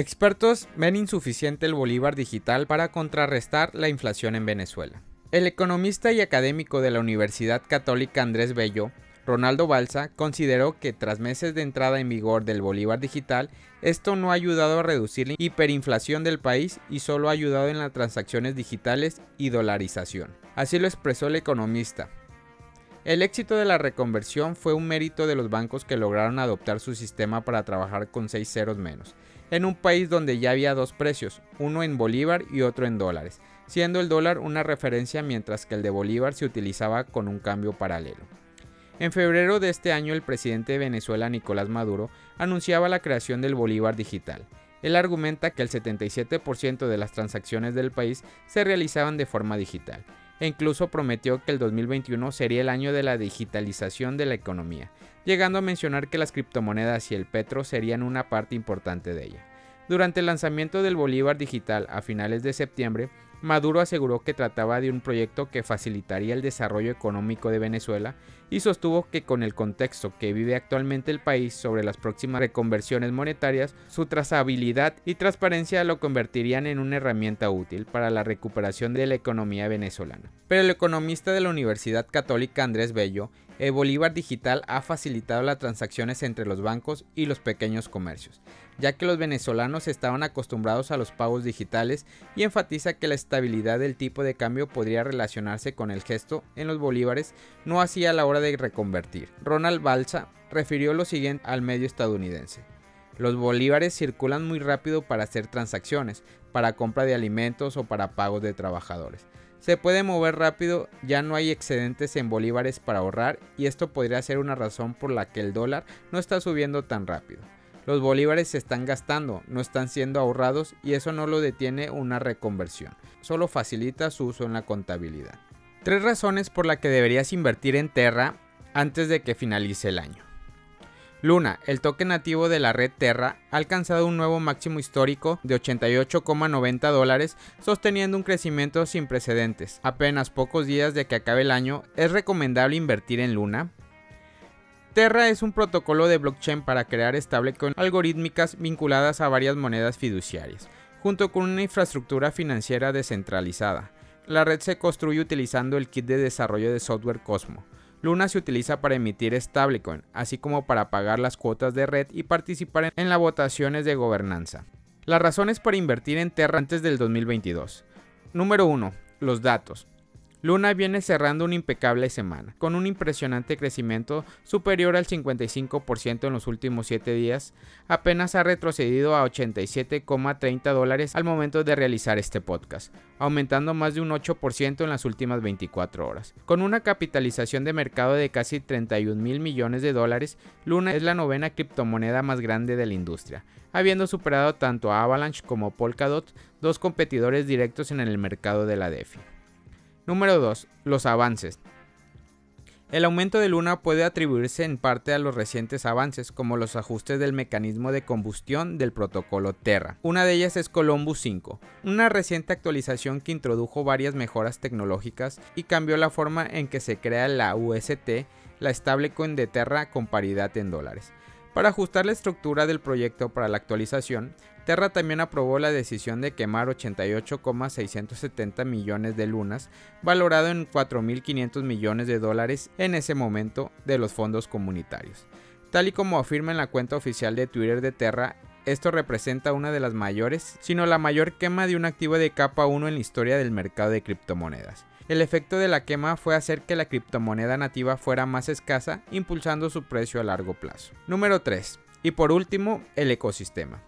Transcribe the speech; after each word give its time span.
Expertos 0.00 0.66
ven 0.76 0.96
insuficiente 0.96 1.66
el 1.66 1.74
bolívar 1.74 2.16
digital 2.16 2.66
para 2.66 2.90
contrarrestar 2.90 3.74
la 3.74 3.90
inflación 3.90 4.34
en 4.34 4.46
Venezuela. 4.46 5.02
El 5.30 5.46
economista 5.46 6.10
y 6.10 6.22
académico 6.22 6.80
de 6.80 6.90
la 6.90 7.00
Universidad 7.00 7.60
Católica 7.68 8.22
Andrés 8.22 8.54
Bello, 8.54 8.92
Ronaldo 9.26 9.66
Balsa, 9.66 10.08
consideró 10.16 10.80
que 10.80 10.94
tras 10.94 11.20
meses 11.20 11.54
de 11.54 11.60
entrada 11.60 12.00
en 12.00 12.08
vigor 12.08 12.46
del 12.46 12.62
bolívar 12.62 12.98
digital, 12.98 13.50
esto 13.82 14.16
no 14.16 14.30
ha 14.30 14.36
ayudado 14.36 14.78
a 14.78 14.82
reducir 14.82 15.28
la 15.28 15.34
hiperinflación 15.36 16.24
del 16.24 16.38
país 16.38 16.80
y 16.88 17.00
solo 17.00 17.28
ha 17.28 17.32
ayudado 17.32 17.68
en 17.68 17.76
las 17.76 17.92
transacciones 17.92 18.56
digitales 18.56 19.20
y 19.36 19.50
dolarización. 19.50 20.34
Así 20.56 20.78
lo 20.78 20.86
expresó 20.86 21.26
el 21.26 21.36
economista. 21.36 22.08
El 23.04 23.20
éxito 23.20 23.54
de 23.54 23.66
la 23.66 23.76
reconversión 23.76 24.56
fue 24.56 24.72
un 24.72 24.88
mérito 24.88 25.26
de 25.26 25.34
los 25.34 25.50
bancos 25.50 25.84
que 25.84 25.98
lograron 25.98 26.38
adoptar 26.38 26.80
su 26.80 26.94
sistema 26.94 27.44
para 27.44 27.66
trabajar 27.66 28.10
con 28.10 28.30
seis 28.30 28.50
ceros 28.50 28.78
menos 28.78 29.14
en 29.50 29.64
un 29.64 29.74
país 29.74 30.08
donde 30.08 30.38
ya 30.38 30.52
había 30.52 30.74
dos 30.74 30.92
precios, 30.92 31.42
uno 31.58 31.82
en 31.82 31.98
bolívar 31.98 32.44
y 32.50 32.62
otro 32.62 32.86
en 32.86 32.98
dólares, 32.98 33.40
siendo 33.66 34.00
el 34.00 34.08
dólar 34.08 34.38
una 34.38 34.62
referencia 34.62 35.22
mientras 35.22 35.66
que 35.66 35.74
el 35.74 35.82
de 35.82 35.90
bolívar 35.90 36.34
se 36.34 36.44
utilizaba 36.44 37.04
con 37.04 37.28
un 37.28 37.38
cambio 37.38 37.72
paralelo. 37.72 38.24
En 38.98 39.12
febrero 39.12 39.60
de 39.60 39.70
este 39.70 39.92
año 39.92 40.12
el 40.12 40.22
presidente 40.22 40.72
de 40.72 40.78
Venezuela 40.78 41.28
Nicolás 41.30 41.68
Maduro 41.68 42.10
anunciaba 42.36 42.88
la 42.88 43.00
creación 43.00 43.40
del 43.40 43.54
bolívar 43.54 43.96
digital. 43.96 44.46
Él 44.82 44.96
argumenta 44.96 45.50
que 45.50 45.62
el 45.62 45.70
77% 45.70 46.86
de 46.86 46.98
las 46.98 47.12
transacciones 47.12 47.74
del 47.74 47.90
país 47.90 48.24
se 48.46 48.64
realizaban 48.64 49.16
de 49.16 49.26
forma 49.26 49.56
digital 49.56 50.04
e 50.40 50.46
incluso 50.46 50.88
prometió 50.88 51.44
que 51.44 51.52
el 51.52 51.58
2021 51.58 52.32
sería 52.32 52.62
el 52.62 52.68
año 52.68 52.92
de 52.92 53.02
la 53.02 53.18
digitalización 53.18 54.16
de 54.16 54.26
la 54.26 54.34
economía, 54.34 54.90
llegando 55.24 55.58
a 55.58 55.62
mencionar 55.62 56.08
que 56.08 56.18
las 56.18 56.32
criptomonedas 56.32 57.12
y 57.12 57.14
el 57.14 57.26
petro 57.26 57.62
serían 57.62 58.02
una 58.02 58.28
parte 58.28 58.54
importante 58.54 59.14
de 59.14 59.24
ella. 59.24 59.46
Durante 59.88 60.20
el 60.20 60.26
lanzamiento 60.26 60.82
del 60.82 60.96
Bolívar 60.96 61.36
Digital 61.36 61.86
a 61.90 62.00
finales 62.00 62.42
de 62.42 62.52
septiembre, 62.52 63.10
Maduro 63.42 63.80
aseguró 63.80 64.20
que 64.20 64.34
trataba 64.34 64.80
de 64.80 64.90
un 64.90 65.00
proyecto 65.00 65.50
que 65.50 65.62
facilitaría 65.62 66.34
el 66.34 66.42
desarrollo 66.42 66.90
económico 66.90 67.50
de 67.50 67.58
Venezuela 67.58 68.14
y 68.50 68.60
sostuvo 68.60 69.08
que 69.10 69.22
con 69.22 69.42
el 69.42 69.54
contexto 69.54 70.12
que 70.18 70.32
vive 70.32 70.54
actualmente 70.54 71.10
el 71.10 71.20
país 71.20 71.54
sobre 71.54 71.84
las 71.84 71.96
próximas 71.96 72.40
reconversiones 72.40 73.12
monetarias, 73.12 73.74
su 73.88 74.06
trazabilidad 74.06 74.94
y 75.04 75.14
transparencia 75.14 75.84
lo 75.84 76.00
convertirían 76.00 76.66
en 76.66 76.78
una 76.78 76.96
herramienta 76.96 77.48
útil 77.50 77.86
para 77.86 78.10
la 78.10 78.24
recuperación 78.24 78.92
de 78.92 79.06
la 79.06 79.14
economía 79.14 79.68
venezolana. 79.68 80.30
Pero 80.48 80.62
el 80.62 80.70
economista 80.70 81.32
de 81.32 81.40
la 81.40 81.50
Universidad 81.50 82.06
Católica 82.10 82.64
Andrés 82.64 82.92
Bello 82.92 83.30
el 83.60 83.72
Bolívar 83.72 84.14
Digital 84.14 84.62
ha 84.68 84.80
facilitado 84.80 85.42
las 85.42 85.58
transacciones 85.58 86.22
entre 86.22 86.46
los 86.46 86.62
bancos 86.62 87.04
y 87.14 87.26
los 87.26 87.40
pequeños 87.40 87.90
comercios, 87.90 88.40
ya 88.78 88.94
que 88.94 89.04
los 89.04 89.18
venezolanos 89.18 89.86
estaban 89.86 90.22
acostumbrados 90.22 90.90
a 90.90 90.96
los 90.96 91.12
pagos 91.12 91.44
digitales 91.44 92.06
y 92.34 92.44
enfatiza 92.44 92.94
que 92.94 93.06
la 93.06 93.14
estabilidad 93.14 93.78
del 93.78 93.96
tipo 93.96 94.22
de 94.22 94.32
cambio 94.32 94.66
podría 94.66 95.04
relacionarse 95.04 95.74
con 95.74 95.90
el 95.90 96.02
gesto 96.02 96.42
en 96.56 96.68
los 96.68 96.78
bolívares, 96.78 97.34
no 97.66 97.82
así 97.82 98.06
a 98.06 98.14
la 98.14 98.24
hora 98.24 98.39
de 98.40 98.56
reconvertir. 98.56 99.28
Ronald 99.42 99.82
Balsa 99.82 100.28
refirió 100.50 100.94
lo 100.94 101.04
siguiente 101.04 101.44
al 101.46 101.62
medio 101.62 101.86
estadounidense. 101.86 102.62
Los 103.18 103.36
bolívares 103.36 103.94
circulan 103.94 104.46
muy 104.46 104.58
rápido 104.58 105.02
para 105.02 105.24
hacer 105.24 105.46
transacciones, 105.46 106.24
para 106.52 106.74
compra 106.74 107.04
de 107.04 107.14
alimentos 107.14 107.76
o 107.76 107.84
para 107.84 108.12
pagos 108.12 108.42
de 108.42 108.54
trabajadores. 108.54 109.26
Se 109.60 109.76
puede 109.76 110.02
mover 110.02 110.36
rápido, 110.36 110.88
ya 111.02 111.20
no 111.20 111.34
hay 111.34 111.50
excedentes 111.50 112.16
en 112.16 112.30
bolívares 112.30 112.80
para 112.80 113.00
ahorrar 113.00 113.38
y 113.58 113.66
esto 113.66 113.92
podría 113.92 114.22
ser 114.22 114.38
una 114.38 114.54
razón 114.54 114.94
por 114.94 115.10
la 115.10 115.30
que 115.30 115.40
el 115.40 115.52
dólar 115.52 115.84
no 116.12 116.18
está 116.18 116.40
subiendo 116.40 116.84
tan 116.84 117.06
rápido. 117.06 117.42
Los 117.84 118.00
bolívares 118.00 118.48
se 118.48 118.58
están 118.58 118.86
gastando, 118.86 119.42
no 119.48 119.60
están 119.60 119.88
siendo 119.88 120.18
ahorrados 120.18 120.74
y 120.82 120.94
eso 120.94 121.12
no 121.12 121.26
lo 121.26 121.42
detiene 121.42 121.90
una 121.90 122.18
reconversión, 122.18 122.94
solo 123.20 123.48
facilita 123.48 124.10
su 124.10 124.26
uso 124.26 124.44
en 124.44 124.54
la 124.54 124.62
contabilidad. 124.62 125.38
Tres 125.82 126.02
razones 126.02 126.50
por 126.50 126.66
las 126.66 126.76
que 126.76 126.88
deberías 126.88 127.32
invertir 127.32 127.74
en 127.74 127.88
Terra 127.88 128.36
antes 128.74 129.08
de 129.08 129.22
que 129.22 129.34
finalice 129.34 129.88
el 129.88 129.98
año. 129.98 130.22
Luna, 131.22 131.58
el 131.66 131.80
toque 131.80 132.04
nativo 132.04 132.48
de 132.48 132.60
la 132.60 132.72
red 132.72 132.90
Terra, 132.96 133.36
ha 133.50 133.56
alcanzado 133.56 134.06
un 134.06 134.16
nuevo 134.16 134.40
máximo 134.40 134.78
histórico 134.78 135.38
de 135.42 135.60
88,90 135.60 136.90
dólares, 136.90 137.36
sosteniendo 137.60 138.16
un 138.16 138.22
crecimiento 138.22 138.84
sin 138.86 139.06
precedentes. 139.06 139.80
Apenas 139.82 140.30
pocos 140.30 140.66
días 140.66 140.92
de 140.92 141.06
que 141.06 141.16
acabe 141.16 141.42
el 141.42 141.50
año, 141.50 141.82
¿es 141.96 142.10
recomendable 142.10 142.76
invertir 142.76 143.20
en 143.20 143.34
Luna? 143.34 143.70
Terra 144.92 145.28
es 145.28 145.42
un 145.42 145.52
protocolo 145.52 146.08
de 146.08 146.18
blockchain 146.18 146.62
para 146.62 146.84
crear 146.84 147.20
stablecoin 147.20 147.74
algorítmicas 147.76 148.56
vinculadas 148.58 149.20
a 149.20 149.28
varias 149.28 149.56
monedas 149.56 149.96
fiduciarias, 149.96 150.68
junto 151.02 151.32
con 151.32 151.44
una 151.44 151.62
infraestructura 151.62 152.32
financiera 152.32 152.92
descentralizada. 152.92 153.92
La 154.30 154.44
red 154.44 154.60
se 154.60 154.78
construye 154.78 155.18
utilizando 155.18 155.76
el 155.76 155.88
kit 155.88 156.06
de 156.06 156.16
desarrollo 156.16 156.72
de 156.72 156.78
software 156.78 157.20
Cosmo 157.20 157.64
Luna 158.00 158.28
se 158.28 158.38
utiliza 158.38 158.80
para 158.80 158.94
emitir 158.94 159.34
stablecoin, 159.34 160.04
así 160.12 160.38
como 160.38 160.66
para 160.66 160.88
pagar 160.88 161.18
las 161.18 161.36
cuotas 161.36 161.74
de 161.74 161.84
red 161.84 162.06
y 162.12 162.22
participar 162.22 162.92
en 162.94 163.08
las 163.08 163.18
votaciones 163.18 163.84
de 163.84 163.96
gobernanza. 163.96 164.66
Las 165.04 165.20
razones 165.20 165.58
para 165.58 165.78
invertir 165.78 166.16
en 166.18 166.30
Terra 166.30 166.58
antes 166.58 166.80
del 166.80 166.96
2022. 166.96 167.84
Número 168.32 168.66
1. 168.66 168.92
Los 169.18 169.42
datos. 169.42 169.88
Luna 170.42 170.72
viene 170.72 171.02
cerrando 171.02 171.44
una 171.44 171.54
impecable 171.54 172.08
semana, 172.08 172.54
con 172.56 172.74
un 172.74 172.86
impresionante 172.86 173.58
crecimiento 173.58 174.24
superior 174.42 174.96
al 174.96 175.06
55% 175.06 176.26
en 176.26 176.32
los 176.32 176.46
últimos 176.46 176.86
7 176.86 177.12
días, 177.12 177.52
apenas 177.88 178.34
ha 178.34 178.42
retrocedido 178.42 179.14
a 179.14 179.24
87,30 179.26 180.72
dólares 180.72 181.14
al 181.14 181.24
momento 181.24 181.62
de 181.62 181.76
realizar 181.76 182.18
este 182.18 182.40
podcast, 182.40 182.94
aumentando 183.18 183.74
más 183.74 183.94
de 183.94 184.00
un 184.00 184.08
8% 184.08 184.82
en 184.82 184.88
las 184.88 185.04
últimas 185.04 185.42
24 185.42 186.08
horas. 186.08 186.34
Con 186.46 186.62
una 186.62 186.80
capitalización 186.80 187.64
de 187.64 187.74
mercado 187.74 188.14
de 188.14 188.30
casi 188.30 188.60
31 188.60 189.20
mil 189.20 189.40
millones 189.40 189.82
de 189.82 189.92
dólares, 189.92 190.38
Luna 190.64 190.94
es 190.94 191.02
la 191.02 191.14
novena 191.14 191.50
criptomoneda 191.50 192.22
más 192.22 192.40
grande 192.40 192.76
de 192.76 192.86
la 192.86 192.94
industria, 192.94 193.44
habiendo 193.72 194.06
superado 194.06 194.54
tanto 194.54 194.90
a 194.90 195.02
Avalanche 195.02 195.42
como 195.44 195.70
Polkadot, 195.70 196.32
dos 196.62 196.78
competidores 196.78 197.46
directos 197.46 197.90
en 197.90 198.00
el 198.00 198.16
mercado 198.16 198.64
de 198.64 198.76
la 198.76 198.88
DeFi. 198.88 199.18
Número 200.10 200.40
2. 200.40 200.66
Los 200.82 201.06
avances. 201.06 201.60
El 202.90 203.04
aumento 203.04 203.38
de 203.38 203.48
Luna 203.48 203.80
puede 203.80 204.02
atribuirse 204.02 204.64
en 204.64 204.76
parte 204.76 205.14
a 205.14 205.20
los 205.20 205.36
recientes 205.36 205.86
avances, 205.86 206.32
como 206.32 206.56
los 206.56 206.74
ajustes 206.74 207.20
del 207.20 207.32
mecanismo 207.32 207.92
de 207.92 208.04
combustión 208.04 208.76
del 208.76 208.92
protocolo 208.92 209.52
Terra. 209.52 209.98
Una 210.02 210.24
de 210.24 210.32
ellas 210.32 210.56
es 210.56 210.68
Columbus 210.68 211.20
5, 211.20 211.60
una 211.84 212.08
reciente 212.08 212.52
actualización 212.52 213.20
que 213.20 213.30
introdujo 213.30 213.84
varias 213.84 214.16
mejoras 214.16 214.58
tecnológicas 214.58 215.40
y 215.54 215.62
cambió 215.62 215.96
la 215.96 216.10
forma 216.10 216.44
en 216.44 216.66
que 216.66 216.80
se 216.80 216.96
crea 216.96 217.28
la 217.28 217.54
UST, 217.54 218.26
la 218.58 218.74
stablecoin 218.74 219.36
de 219.36 219.46
Terra 219.46 219.90
con 219.90 220.08
paridad 220.08 220.56
en 220.56 220.72
dólares. 220.72 221.12
Para 221.54 221.68
ajustar 221.68 222.04
la 222.04 222.12
estructura 222.12 222.66
del 222.66 222.80
proyecto 222.80 223.28
para 223.28 223.46
la 223.46 223.58
actualización, 223.58 224.34
Terra 224.64 224.90
también 224.90 225.20
aprobó 225.20 225.58
la 225.58 225.72
decisión 225.72 226.20
de 226.20 226.32
quemar 226.32 226.68
88,670 226.68 228.64
millones 228.64 229.16
de 229.16 229.26
lunas, 229.26 229.70
valorado 230.02 230.48
en 230.48 230.68
4.500 230.70 231.62
millones 231.62 232.06
de 232.06 232.18
dólares 232.18 232.70
en 232.78 232.94
ese 232.94 233.14
momento 233.14 233.72
de 233.84 233.98
los 233.98 234.12
fondos 234.12 234.48
comunitarios. 234.48 235.26
Tal 235.70 235.88
y 235.88 235.92
como 235.92 236.18
afirma 236.18 236.50
en 236.52 236.58
la 236.58 236.66
cuenta 236.66 236.96
oficial 236.96 237.36
de 237.36 237.46
Twitter 237.46 237.80
de 237.80 237.92
Terra, 237.92 238.36
esto 238.66 238.90
representa 238.90 239.52
una 239.52 239.72
de 239.72 239.80
las 239.80 239.94
mayores, 239.94 240.58
sino 240.60 240.84
la 240.84 240.98
mayor 240.98 241.32
quema 241.32 241.66
de 241.66 241.76
un 241.76 241.84
activo 241.84 242.18
de 242.18 242.30
capa 242.30 242.66
1 242.66 242.88
en 242.88 242.94
la 242.94 243.00
historia 243.00 243.38
del 243.38 243.50
mercado 243.50 243.90
de 243.90 244.02
criptomonedas. 244.02 244.84
El 245.08 245.22
efecto 245.22 245.58
de 245.58 245.66
la 245.66 245.84
quema 245.84 246.16
fue 246.16 246.36
hacer 246.36 246.62
que 246.62 246.76
la 246.76 246.84
criptomoneda 246.84 247.56
nativa 247.56 247.96
fuera 247.96 248.26
más 248.26 248.48
escasa, 248.48 249.02
impulsando 249.10 249.70
su 249.70 249.82
precio 249.84 250.20
a 250.20 250.24
largo 250.24 250.54
plazo. 250.54 250.92
Número 251.08 251.42
3. 251.42 251.80
Y 252.02 252.12
por 252.12 252.30
último, 252.30 252.82
el 252.94 253.10
ecosistema. 253.10 253.82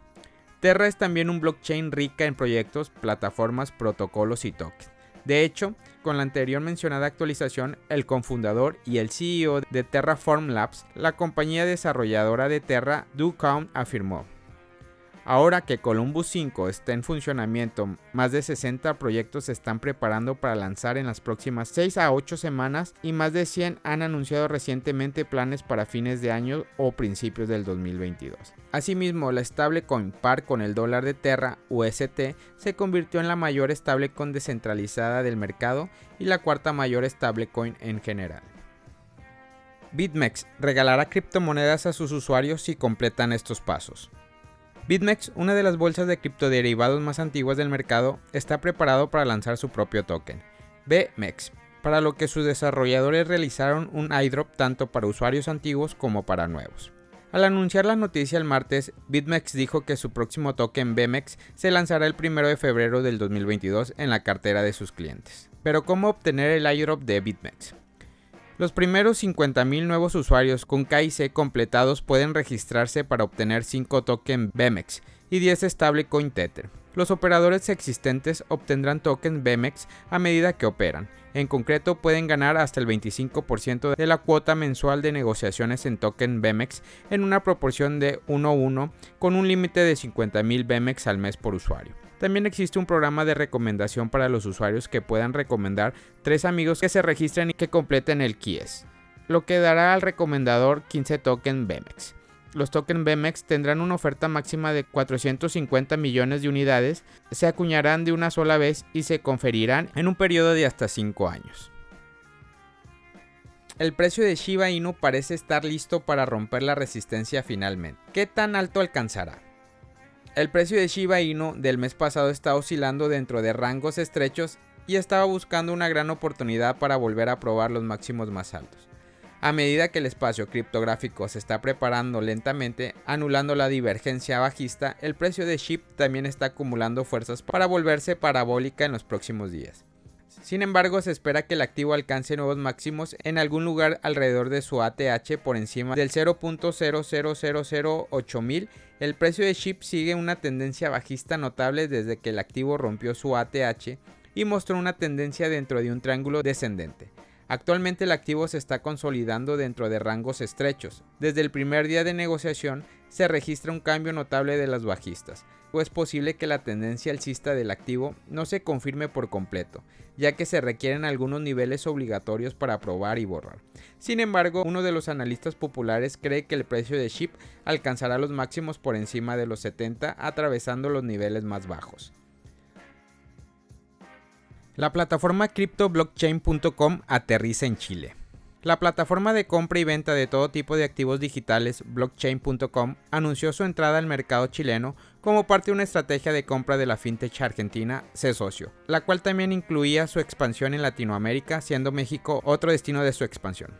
Terra 0.63 0.87
es 0.87 0.95
también 0.95 1.29
un 1.29 1.41
blockchain 1.41 1.91
rica 1.91 2.25
en 2.25 2.37
proyectos, 2.37 2.91
plataformas, 2.91 3.73
protocolos 3.73 4.45
y 4.45 4.53
tokens. 4.53 4.93
De 5.25 5.43
hecho, 5.43 5.75
con 6.03 6.17
la 6.17 6.23
anterior 6.23 6.63
mencionada 6.63 7.07
actualización, 7.07 7.79
el 7.89 8.07
cofundador 8.07 8.79
y 8.87 8.99
el 8.99 9.11
CEO 9.11 9.61
de 9.73 9.83
Terraform 9.83 10.51
Labs, 10.51 10.87
la 10.95 11.17
compañía 11.17 11.65
desarrolladora 11.65 12.49
de 12.49 12.61
Terra, 12.61 13.09
Do 13.13 13.37
Count, 13.37 13.71
afirmó, 13.75 14.25
Ahora 15.25 15.61
que 15.61 15.79
Columbus 15.79 16.27
5 16.29 16.69
está 16.69 16.93
en 16.93 17.05
funcionamiento, 17.05 17.97
más 18.13 18.33
de 18.33 18.43
60 18.43 18.99
proyectos 18.99 19.45
se 19.45 19.53
están 19.53 19.79
preparando 19.79 20.35
para 20.35 20.57
lanzar 20.57 20.99
en 20.99 21.07
las 21.07 21.21
próximas 21.21 21.69
6 21.69 21.97
a 21.99 22.13
8 22.13 22.37
semanas 22.37 22.95
y 23.03 23.13
más 23.13 23.33
de 23.33 23.47
100 23.47 23.79
han 23.85 24.03
anunciado 24.03 24.49
recientemente 24.49 25.25
planes 25.25 25.63
para 25.63 25.87
fines 25.87 26.23
de 26.23 26.33
año 26.33 26.65
o 26.77 26.91
principios 26.91 27.49
del 27.49 27.65
2022. 27.65 28.37
Asimismo, 28.73 29.31
la 29.31 29.45
stablecoin 29.45 30.11
par 30.11 30.45
con 30.45 30.61
el 30.61 30.75
dólar 30.75 31.05
de 31.05 31.15
Terra 31.15 31.59
UST 31.69 32.35
se 32.57 32.75
convirtió 32.75 33.21
en 33.21 33.29
la 33.29 33.37
mayor 33.37 33.75
stablecoin 33.75 34.33
descentralizada 34.33 35.23
del 35.23 35.37
mercado 35.37 35.89
y 36.19 36.25
la 36.25 36.39
cuarta 36.39 36.73
mayor 36.73 37.09
stablecoin 37.09 37.77
en 37.79 38.01
general. 38.01 38.43
BitMEX 39.93 40.47
regalará 40.59 41.09
criptomonedas 41.09 41.87
a 41.87 41.93
sus 41.93 42.11
usuarios 42.11 42.63
si 42.63 42.75
completan 42.75 43.33
estos 43.33 43.61
pasos. 43.61 44.11
BitMEX, 44.93 45.33
una 45.37 45.55
de 45.55 45.63
las 45.63 45.79
bolsas 45.79 46.07
de 46.07 46.19
criptoderivados 46.19 47.01
más 47.01 47.19
antiguas 47.19 47.57
del 47.57 47.71
mercado, 47.71 48.19
está 48.35 48.61
preparado 48.61 49.09
para 49.09 49.25
lanzar 49.25 49.57
su 49.57 49.71
propio 49.71 50.03
token, 50.03 50.43
BMEX, 50.85 51.53
para 51.81 52.03
lo 52.03 52.13
que 52.13 52.29
sus 52.29 52.45
desarrolladores 52.45 53.27
realizaron 53.27 53.89
un 53.95 54.13
iDrop 54.13 54.55
tanto 54.55 54.93
para 54.93 55.07
usuarios 55.07 55.49
antiguos 55.49 55.95
como 55.95 56.25
para 56.25 56.47
nuevos. 56.47 56.93
Al 57.33 57.45
anunciar 57.45 57.87
la 57.87 57.97
noticia 57.97 58.37
el 58.37 58.45
martes, 58.45 58.93
BitMEX 59.09 59.55
dijo 59.55 59.81
que 59.87 59.97
su 59.97 60.11
próximo 60.11 60.57
token 60.57 60.95
BMEX 60.95 61.39
se 61.55 61.71
lanzará 61.71 62.07
el 62.07 62.15
1 62.23 62.47
de 62.47 62.59
febrero 62.59 63.01
del 63.01 63.17
2022 63.17 63.95
en 63.97 64.11
la 64.11 64.23
cartera 64.23 64.61
de 64.61 64.75
sus 64.75 64.93
clientes. 64.93 65.49
Pero 65.63 65.87
¿cómo 65.87 66.11
obtener 66.11 66.51
el 66.51 66.71
iDrop 66.71 67.01
de 67.05 67.23
BitMEX? 67.23 67.77
Los 68.63 68.71
primeros 68.71 69.21
50.000 69.21 69.89
nuevos 69.89 70.15
usuarios 70.15 70.67
con 70.67 70.85
KIC 70.85 71.33
completados 71.33 72.01
pueden 72.01 72.33
registrarse 72.33 73.03
para 73.03 73.25
obtener 73.25 73.65
5 73.65 74.05
tokens 74.05 74.53
BMEX 74.55 75.03
y 75.31 75.41
10 75.41 75.63
stablecoin 75.63 76.31
Tether. 76.31 76.71
Los 76.95 77.11
operadores 77.11 77.69
existentes 77.71 78.45
obtendrán 78.47 79.01
tokens 79.01 79.43
BMEX 79.43 79.89
a 80.11 80.21
medida 80.21 80.53
que 80.53 80.67
operan. 80.67 81.09
En 81.35 81.49
concreto, 81.49 81.97
pueden 81.97 82.29
ganar 82.29 82.57
hasta 82.57 82.79
el 82.79 82.87
25% 82.87 83.97
de 83.97 84.07
la 84.07 84.19
cuota 84.19 84.55
mensual 84.55 85.03
de 85.03 85.11
negociaciones 85.11 85.85
en 85.85 85.99
token 85.99 86.41
BMEX 86.41 86.85
en 87.11 87.25
una 87.25 87.43
proporción 87.43 87.99
de 87.99 88.21
1-1 88.29 88.93
con 89.19 89.35
un 89.35 89.49
límite 89.49 89.81
de 89.81 89.95
50.000 89.95 90.69
BMEX 90.69 91.09
al 91.09 91.19
mes 91.19 91.37
por 91.37 91.57
usuario. 91.57 92.02
También 92.23 92.47
existe 92.47 92.79
un 92.79 92.87
programa 92.87 93.25
de 93.25 93.35
recomendación 93.35 94.09
para 94.09 94.29
los 94.29 94.47
usuarios 94.47 94.87
que 94.87 95.03
puedan 95.03 95.33
recomendar 95.33 95.93
tres 96.23 96.45
amigos 96.45 96.81
que 96.81 96.89
se 96.89 97.03
registren 97.03 97.51
y 97.51 97.55
que 97.55 97.67
completen 97.67 98.21
el 98.21 98.37
KIES, 98.37 98.87
lo 99.27 99.45
que 99.45 99.59
dará 99.59 99.93
al 99.93 100.03
recomendador 100.03 100.85
15 100.85 101.19
tokens 101.19 101.67
BMEX 101.67 102.15
los 102.55 102.71
tokens 102.71 103.05
BMEX 103.05 103.43
tendrán 103.43 103.81
una 103.81 103.97
oferta 103.97 104.29
máxima 104.29 104.73
de 104.73 104.85
450 104.85 105.97
millones 105.97 106.43
de 106.43 106.49
unidades, 106.49 107.03
se 107.33 107.49
acuñarán 107.49 108.05
de 108.05 108.13
una 108.13 108.31
sola 108.31 108.57
vez 108.57 108.85
y 108.93 109.03
se 109.03 109.19
conferirán 109.19 109.91
en 109.97 110.07
un 110.07 110.15
periodo 110.15 110.55
de 110.55 110.67
hasta 110.67 110.87
5 110.87 111.29
años. 111.29 111.73
El 113.81 113.95
precio 113.95 114.23
de 114.23 114.37
Shiba 114.37 114.71
Inu 114.71 114.95
parece 114.95 115.35
estar 115.35 115.65
listo 115.65 115.99
para 115.99 116.25
romper 116.25 116.63
la 116.63 116.77
resistencia 116.77 117.43
finalmente. 117.43 118.01
¿Qué 118.13 118.27
tan 118.27 118.55
alto 118.55 118.79
alcanzará? 118.79 119.52
El 120.35 120.49
precio 120.49 120.79
de 120.79 120.89
Shiba 120.89 121.21
Inu 121.21 121.53
del 121.59 121.77
mes 121.77 121.93
pasado 121.93 122.31
está 122.31 122.55
oscilando 122.55 123.11
dentro 123.11 123.43
de 123.43 123.53
rangos 123.53 123.99
estrechos 123.99 124.57
y 124.87 124.97
estaba 124.97 125.25
buscando 125.25 125.75
una 125.75 125.91
gran 125.91 126.09
oportunidad 126.09 126.79
para 126.79 126.97
volver 126.97 127.29
a 127.29 127.39
probar 127.39 127.71
los 127.71 127.83
máximos 127.83 128.31
más 128.31 128.55
altos. 128.55 128.89
A 129.43 129.53
medida 129.53 129.89
que 129.89 129.99
el 129.99 130.07
espacio 130.07 130.49
criptográfico 130.49 131.29
se 131.29 131.39
está 131.39 131.61
preparando 131.61 132.23
lentamente, 132.23 132.95
anulando 133.05 133.55
la 133.55 133.69
divergencia 133.69 134.39
bajista, 134.39 134.97
el 135.03 135.15
precio 135.15 135.45
de 135.45 135.59
SHIB 135.59 135.83
también 135.97 136.25
está 136.25 136.47
acumulando 136.47 137.05
fuerzas 137.05 137.43
para 137.43 137.67
volverse 137.67 138.17
parabólica 138.17 138.87
en 138.87 138.93
los 138.93 139.05
próximos 139.05 139.53
días. 139.53 139.85
Sin 140.43 140.63
embargo, 140.63 141.01
se 141.01 141.13
espera 141.13 141.47
que 141.47 141.55
el 141.55 141.63
activo 141.63 141.95
alcance 141.95 142.37
nuevos 142.37 142.57
máximos 142.57 143.15
en 143.23 143.39
algún 143.39 143.65
lugar 143.65 144.01
alrededor 144.03 144.49
de 144.51 144.61
su 144.61 144.83
ATH 144.83 145.39
por 145.43 145.57
encima 145.57 145.95
del 145.95 146.11
0.0008000. 146.11 148.69
El 148.99 149.15
precio 149.15 149.45
de 149.45 149.55
SHIB 149.55 149.83
sigue 149.83 150.17
una 150.17 150.35
tendencia 150.37 150.91
bajista 150.91 151.39
notable 151.39 151.87
desde 151.87 152.17
que 152.17 152.31
el 152.31 152.41
activo 152.41 152.77
rompió 152.77 153.15
su 153.15 153.37
ATH 153.37 153.99
y 154.35 154.45
mostró 154.45 154.77
una 154.77 154.95
tendencia 154.95 155.49
dentro 155.49 155.81
de 155.81 155.93
un 155.93 156.01
triángulo 156.01 156.43
descendente. 156.43 157.13
Actualmente 157.47 158.03
el 158.05 158.13
activo 158.13 158.49
se 158.49 158.59
está 158.59 158.83
consolidando 158.83 159.57
dentro 159.57 159.89
de 159.89 160.01
rangos 160.01 160.41
estrechos. 160.41 161.05
Desde 161.21 161.41
el 161.41 161.53
primer 161.53 161.87
día 161.87 162.03
de 162.03 162.15
negociación 162.15 162.83
se 163.13 163.29
registra 163.29 163.73
un 163.73 163.81
cambio 163.81 164.15
notable 164.15 164.57
de 164.57 164.67
las 164.67 164.85
bajistas, 164.85 165.45
o 165.71 165.83
es 165.83 165.91
posible 165.91 166.35
que 166.35 166.47
la 166.47 166.65
tendencia 166.65 167.13
alcista 167.13 167.55
del 167.55 167.71
activo 167.71 168.15
no 168.27 168.47
se 168.47 168.63
confirme 168.63 169.11
por 169.11 169.29
completo, 169.29 169.83
ya 170.17 170.33
que 170.33 170.47
se 170.47 170.63
requieren 170.63 171.05
algunos 171.05 171.43
niveles 171.43 171.87
obligatorios 171.87 172.55
para 172.55 172.81
probar 172.81 173.19
y 173.19 173.27
borrar. 173.27 173.59
Sin 173.99 174.19
embargo, 174.19 174.63
uno 174.65 174.83
de 174.83 174.93
los 174.93 175.11
analistas 175.11 175.55
populares 175.55 176.17
cree 176.17 176.47
que 176.47 176.55
el 176.55 176.65
precio 176.65 176.97
de 176.97 177.11
SHIP 177.11 177.35
alcanzará 177.67 178.17
los 178.17 178.31
máximos 178.31 178.79
por 178.79 178.97
encima 178.97 179.37
de 179.37 179.45
los 179.45 179.61
70 179.61 180.17
atravesando 180.19 180.89
los 180.89 181.05
niveles 181.05 181.45
más 181.45 181.67
bajos. 181.67 182.15
La 184.75 184.91
plataforma 184.91 185.49
CryptoBlockchain.com 185.49 187.03
aterriza 187.07 187.67
en 187.67 187.77
Chile. 187.77 188.22
La 188.63 188.79
plataforma 188.79 189.33
de 189.33 189.49
compra 189.49 189.81
y 189.81 189.85
venta 189.85 190.15
de 190.15 190.29
todo 190.29 190.53
tipo 190.53 190.77
de 190.77 190.85
activos 190.85 191.19
digitales 191.19 191.83
Blockchain.com 191.85 192.95
anunció 193.11 193.53
su 193.53 193.65
entrada 193.65 193.99
al 193.99 194.07
mercado 194.07 194.47
chileno 194.47 194.95
como 195.21 195.49
parte 195.49 195.67
de 195.67 195.73
una 195.73 195.83
estrategia 195.83 196.33
de 196.33 196.45
compra 196.45 196.77
de 196.77 196.87
la 196.87 196.97
fintech 196.97 197.41
argentina 197.41 198.05
C-Socio, 198.13 198.71
la 198.87 199.01
cual 199.01 199.21
también 199.21 199.53
incluía 199.53 200.07
su 200.07 200.21
expansión 200.21 200.75
en 200.75 200.83
Latinoamérica, 200.83 201.61
siendo 201.61 201.91
México 201.91 202.41
otro 202.45 202.71
destino 202.71 203.03
de 203.03 203.13
su 203.13 203.25
expansión. 203.25 203.73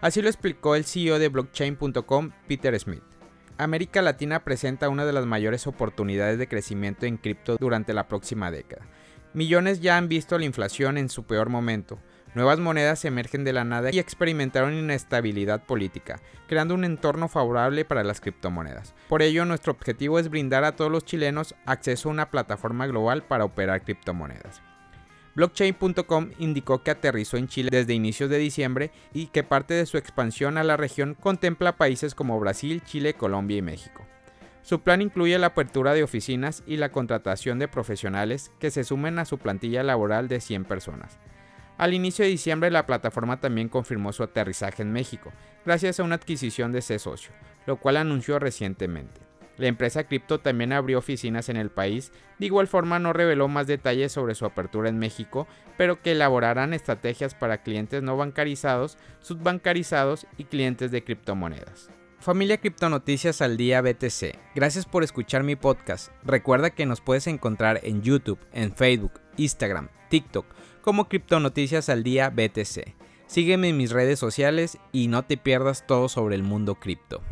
Así 0.00 0.22
lo 0.22 0.28
explicó 0.28 0.76
el 0.76 0.84
CEO 0.84 1.18
de 1.18 1.28
Blockchain.com, 1.28 2.30
Peter 2.46 2.78
Smith. 2.78 3.02
América 3.58 4.00
Latina 4.00 4.44
presenta 4.44 4.90
una 4.90 5.04
de 5.06 5.12
las 5.12 5.26
mayores 5.26 5.66
oportunidades 5.66 6.38
de 6.38 6.46
crecimiento 6.46 7.04
en 7.06 7.16
cripto 7.16 7.56
durante 7.58 7.92
la 7.92 8.06
próxima 8.06 8.52
década 8.52 8.86
Millones 9.34 9.80
ya 9.80 9.96
han 9.96 10.08
visto 10.08 10.38
la 10.38 10.44
inflación 10.44 10.96
en 10.96 11.08
su 11.08 11.24
peor 11.24 11.48
momento. 11.48 11.98
Nuevas 12.34 12.58
monedas 12.58 13.04
emergen 13.04 13.44
de 13.44 13.52
la 13.52 13.64
nada 13.64 13.90
y 13.92 14.00
experimentaron 14.00 14.74
inestabilidad 14.74 15.62
política, 15.62 16.20
creando 16.48 16.74
un 16.74 16.84
entorno 16.84 17.28
favorable 17.28 17.84
para 17.84 18.02
las 18.02 18.20
criptomonedas. 18.20 18.92
Por 19.08 19.22
ello, 19.22 19.44
nuestro 19.44 19.72
objetivo 19.72 20.18
es 20.18 20.28
brindar 20.28 20.64
a 20.64 20.74
todos 20.74 20.90
los 20.90 21.04
chilenos 21.04 21.54
acceso 21.64 22.08
a 22.08 22.12
una 22.12 22.30
plataforma 22.30 22.88
global 22.88 23.22
para 23.22 23.44
operar 23.44 23.82
criptomonedas. 23.82 24.62
Blockchain.com 25.36 26.30
indicó 26.38 26.82
que 26.82 26.90
aterrizó 26.90 27.36
en 27.36 27.48
Chile 27.48 27.68
desde 27.70 27.94
inicios 27.94 28.30
de 28.30 28.38
diciembre 28.38 28.90
y 29.12 29.26
que 29.26 29.44
parte 29.44 29.74
de 29.74 29.86
su 29.86 29.96
expansión 29.96 30.58
a 30.58 30.64
la 30.64 30.76
región 30.76 31.14
contempla 31.14 31.76
países 31.76 32.14
como 32.16 32.38
Brasil, 32.40 32.82
Chile, 32.84 33.14
Colombia 33.14 33.58
y 33.58 33.62
México. 33.62 34.04
Su 34.62 34.80
plan 34.80 35.02
incluye 35.02 35.38
la 35.38 35.48
apertura 35.48 35.92
de 35.92 36.02
oficinas 36.02 36.62
y 36.66 36.78
la 36.78 36.90
contratación 36.90 37.58
de 37.58 37.68
profesionales 37.68 38.50
que 38.58 38.70
se 38.70 38.82
sumen 38.82 39.18
a 39.18 39.24
su 39.24 39.38
plantilla 39.38 39.82
laboral 39.82 40.26
de 40.26 40.40
100 40.40 40.64
personas. 40.64 41.18
Al 41.76 41.92
inicio 41.92 42.24
de 42.24 42.30
diciembre 42.30 42.70
la 42.70 42.86
plataforma 42.86 43.40
también 43.40 43.68
confirmó 43.68 44.12
su 44.12 44.22
aterrizaje 44.22 44.82
en 44.82 44.92
México, 44.92 45.32
gracias 45.64 45.98
a 45.98 46.04
una 46.04 46.14
adquisición 46.14 46.70
de 46.72 46.78
ese 46.78 46.98
socio, 46.98 47.32
lo 47.66 47.76
cual 47.76 47.96
anunció 47.96 48.38
recientemente. 48.38 49.20
La 49.56 49.68
empresa 49.68 50.04
cripto 50.04 50.40
también 50.40 50.72
abrió 50.72 50.98
oficinas 50.98 51.48
en 51.48 51.56
el 51.56 51.70
país, 51.70 52.12
de 52.38 52.46
igual 52.46 52.66
forma 52.66 52.98
no 52.98 53.12
reveló 53.12 53.46
más 53.46 53.66
detalles 53.66 54.10
sobre 54.10 54.34
su 54.34 54.44
apertura 54.44 54.88
en 54.88 54.98
México, 54.98 55.46
pero 55.76 56.02
que 56.02 56.12
elaborarán 56.12 56.74
estrategias 56.74 57.34
para 57.34 57.62
clientes 57.62 58.02
no 58.02 58.16
bancarizados, 58.16 58.98
subbancarizados 59.20 60.26
y 60.38 60.44
clientes 60.44 60.90
de 60.90 61.04
criptomonedas. 61.04 61.90
Familia 62.18 62.56
Criptonoticias 62.56 63.42
al 63.42 63.56
Día 63.56 63.82
BTC, 63.82 64.38
gracias 64.54 64.86
por 64.86 65.04
escuchar 65.04 65.42
mi 65.42 65.56
podcast. 65.56 66.10
Recuerda 66.24 66.70
que 66.70 66.86
nos 66.86 67.00
puedes 67.00 67.26
encontrar 67.26 67.80
en 67.82 68.02
YouTube, 68.02 68.38
en 68.52 68.74
Facebook, 68.74 69.20
Instagram, 69.36 69.88
TikTok 70.10 70.46
como 70.84 71.08
Criptonoticias 71.08 71.88
al 71.88 72.02
Día 72.02 72.28
BTC. 72.28 72.94
Sígueme 73.26 73.70
en 73.70 73.78
mis 73.78 73.90
redes 73.90 74.18
sociales 74.18 74.78
y 74.92 75.08
no 75.08 75.24
te 75.24 75.38
pierdas 75.38 75.86
todo 75.86 76.10
sobre 76.10 76.34
el 76.34 76.42
mundo 76.42 76.74
cripto. 76.74 77.22